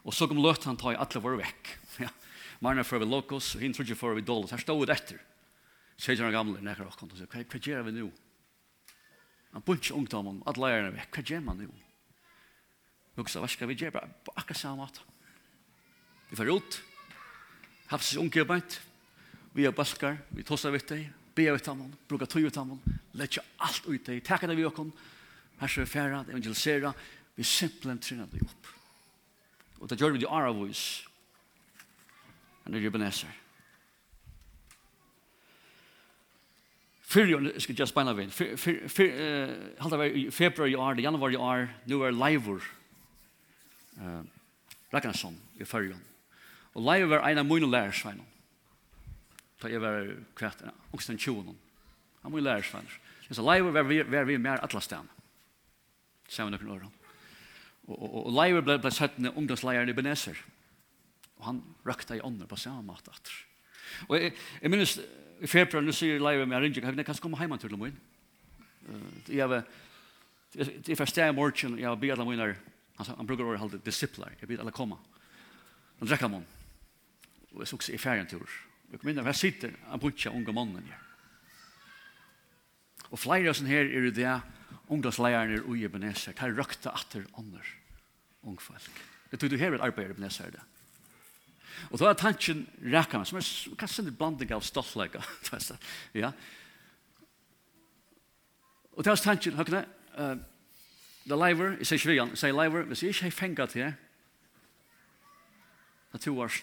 [0.04, 1.74] Og så kom løt han ta i atle våre vekk.
[2.02, 2.08] Ja.
[2.58, 4.50] Marner for vi lokos, og hinn trodde for vi dolos.
[4.50, 5.20] Her stod det etter.
[6.00, 8.08] Sier han gamle, nekker og kom og sier, hva gjør vi nå?
[9.54, 11.68] Han bunch ungdommen, at lærerne vekk, hva gjør man nå?
[13.14, 14.02] Nuksa, hva skal vi gjøre?
[14.34, 15.04] Akkurat samme måte.
[16.30, 16.80] Vi får ut.
[17.92, 18.80] Hapsis unge arbeid.
[19.54, 22.80] Vi er baskar, vi tosser vitt deg, be av utamon, bruka tog utamon,
[23.14, 24.90] letja alt ut deg, takk det vi okon,
[25.60, 26.90] her skal vi færa, evangelisera,
[27.36, 28.68] Vi simpelthen trinna det opp.
[29.80, 30.84] Og det gjør vi det ara vois.
[32.64, 33.32] Han er ribeneser.
[37.14, 38.32] Fyrir, jeg skal just beina vein,
[39.78, 42.64] halda vei i februar i år, januar i år, nu er leivur
[44.00, 44.24] uh,
[44.90, 46.00] Ragnarsson i fyrir.
[46.74, 48.26] Og leivur er ein av mine lærersveinon.
[49.62, 51.54] Da jeg var kvært, ungsten 20
[52.22, 52.62] Han må jo.
[53.30, 55.08] Så leivur var vi mer atlastan.
[56.28, 57.03] Sammen okken åren.
[57.88, 60.38] Og, og, og Leiver ble, ble ned ungdomsleieren i Beneser.
[61.38, 63.32] Og han røkta i ånden på samme mat.
[64.08, 64.98] Og jeg, jeg minnes,
[65.44, 67.98] i februar, nå sier Leiver med Arindjik, jeg kan komme hjemme til dem inn.
[69.28, 69.64] Jeg var,
[70.54, 72.54] jeg var steg i morgen, jeg var bygd dem
[72.94, 75.00] han, han bruker året halde disipler, jeg bygd alle komme.
[75.98, 76.44] Han drekker dem,
[77.54, 78.44] og jeg såg i ferien tur.
[78.44, 78.60] oss.
[78.90, 81.00] Jeg kom inn her, sitter en bunch av unge mannen her.
[83.10, 84.34] Og flere av sånne her er det
[84.94, 87.66] ungdomsleierne i Ebenezer, der røkta atter ånder
[88.44, 89.02] ungfolk.
[89.30, 90.62] Det tog du her et arbeid i Ebenezer det.
[91.90, 95.22] Og da er tanken rekka meg, som er kanskje en blanding av stoltleika.
[96.22, 96.30] ja.
[98.94, 99.82] Og det er tanken, høkne,
[100.14, 100.36] uh,
[101.24, 103.92] det leiver, jeg sier ikke vigan, jeg sier leiver, hvis jeg ikke har fengat til,
[106.12, 106.58] da to år,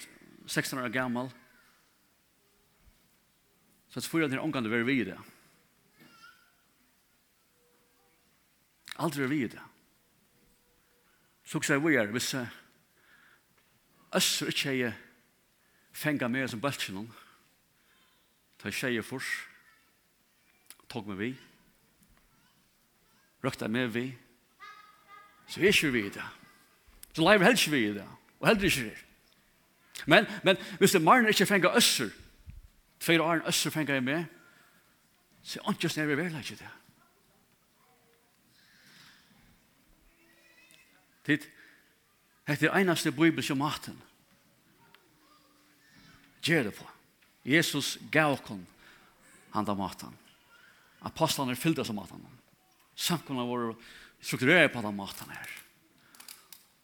[0.48, 1.32] 16 år gammal,
[3.92, 5.18] så er det fyrir at jeg omgang til å være videre,
[9.00, 9.62] Aldri vi det.
[11.44, 12.36] Så sier vi er, hvis
[14.16, 14.94] Øsser ikke jeg
[15.92, 17.06] fenga med som bøltsjen
[18.60, 19.30] ta tjeje fors,
[20.90, 21.30] tog med vi,
[23.44, 24.18] røkta med vi,
[25.48, 26.26] så er ikke vi det.
[27.14, 28.08] Så lever helst vi det,
[28.40, 29.06] og heller ikke det.
[30.06, 32.10] Men, men hvis det marne ikke fenga øsser,
[33.00, 34.26] tveir åren øsser fenga jeg med,
[35.44, 36.70] så er ikke snarere ikke det.
[41.28, 41.46] Tid,
[42.50, 43.98] hette er einaste bibel som maten.
[46.42, 46.88] Gjer det på.
[47.46, 48.64] Jesus gav okkon
[49.54, 50.14] handa matan.
[51.06, 52.22] Apostlarna er fyllda som maten.
[52.96, 53.74] Samkomna var
[54.22, 55.50] strukturerar på den maten her.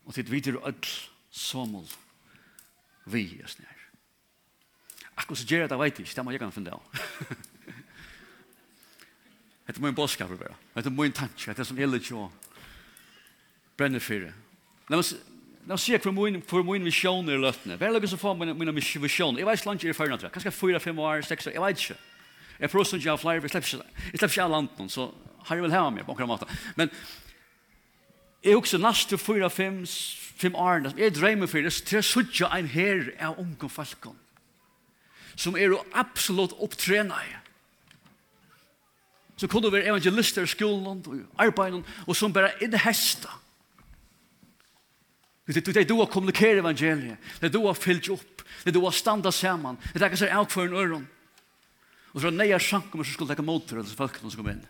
[0.06, 0.94] Og tid videre öll
[1.32, 1.88] somol
[3.08, 3.78] vi just nær.
[5.18, 6.16] Akkurat så gjer det, jeg vet ikke.
[6.16, 6.84] Det må jeg kan finne av.
[9.68, 10.56] Hette må en bådskap være.
[10.76, 11.50] Hette må en tanke.
[11.50, 12.28] Hette som jeg litt jo
[13.78, 14.34] brenner for det.
[14.92, 15.16] La oss
[15.68, 17.76] Nå sier jeg for min, for min visjon i løttene.
[17.76, 19.36] Hva er det som får min, min visjon?
[19.36, 21.98] Jeg vet ikke langt i det førre, kanskje 4-5 år, seks år, jeg vet ikke.
[22.62, 25.10] Jeg prøver sånn at jeg har flere, jeg slipper ikke alle landen, så
[25.50, 26.62] har jeg vel hjemme på akkurat måten.
[26.80, 26.94] Men
[28.46, 29.82] jeg er også næst til fyra, fem,
[30.40, 34.16] fem år, jeg drømmer for det, til jeg sier en her av unge folkene,
[35.36, 37.44] som er jo absolutt opptrenet
[39.38, 43.30] så kunne det være evangelister i skolen og arbeiden, og som bare innhesta.
[45.48, 47.20] Det det du att kommunicera evangeliet.
[47.40, 48.42] Det du att fylla upp.
[48.64, 49.78] Det du att stanna samman.
[49.94, 51.08] Det där kan sig out för en öron.
[52.12, 54.52] Och så när jag sjank om så skulle jag mot det så folk som kommer
[54.52, 54.68] in.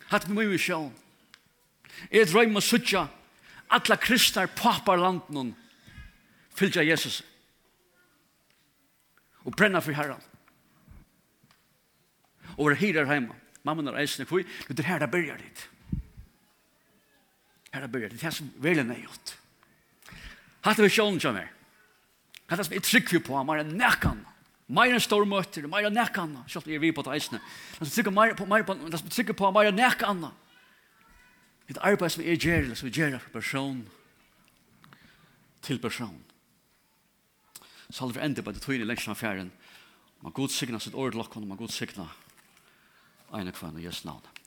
[0.00, 0.90] Hatt mig ju sjön.
[2.10, 3.08] Jag drömmer sucha
[3.68, 5.54] alla kristar papar landen
[6.54, 7.22] fylja Jesus.
[9.44, 10.22] Og brenna for herran.
[12.56, 13.34] Og være hirar heima.
[13.62, 15.68] Mamma når eisen er kvi, det er her det byrjar dit.
[17.74, 19.34] Her er byrja, det er som veldig nøyot.
[20.64, 21.50] Hatt er sjålen som er.
[22.48, 24.24] Hatt er som er trygg på, mer enn nekkan.
[24.68, 26.34] Mer enn stor møter, mer enn nekkan.
[26.48, 27.40] Sjålt er vi på det eisene.
[27.78, 30.26] Det som er trygg på, mer enn nekkan.
[31.68, 33.82] Det er arbeid som er gjerrig, som er gjerrig fra person
[35.64, 36.16] til person.
[37.90, 39.52] Så halver enda på det tøyne lengst av fjæren.
[40.24, 42.08] Man god signa sitt året man god signa
[43.36, 44.37] ene kvann og jes navnet.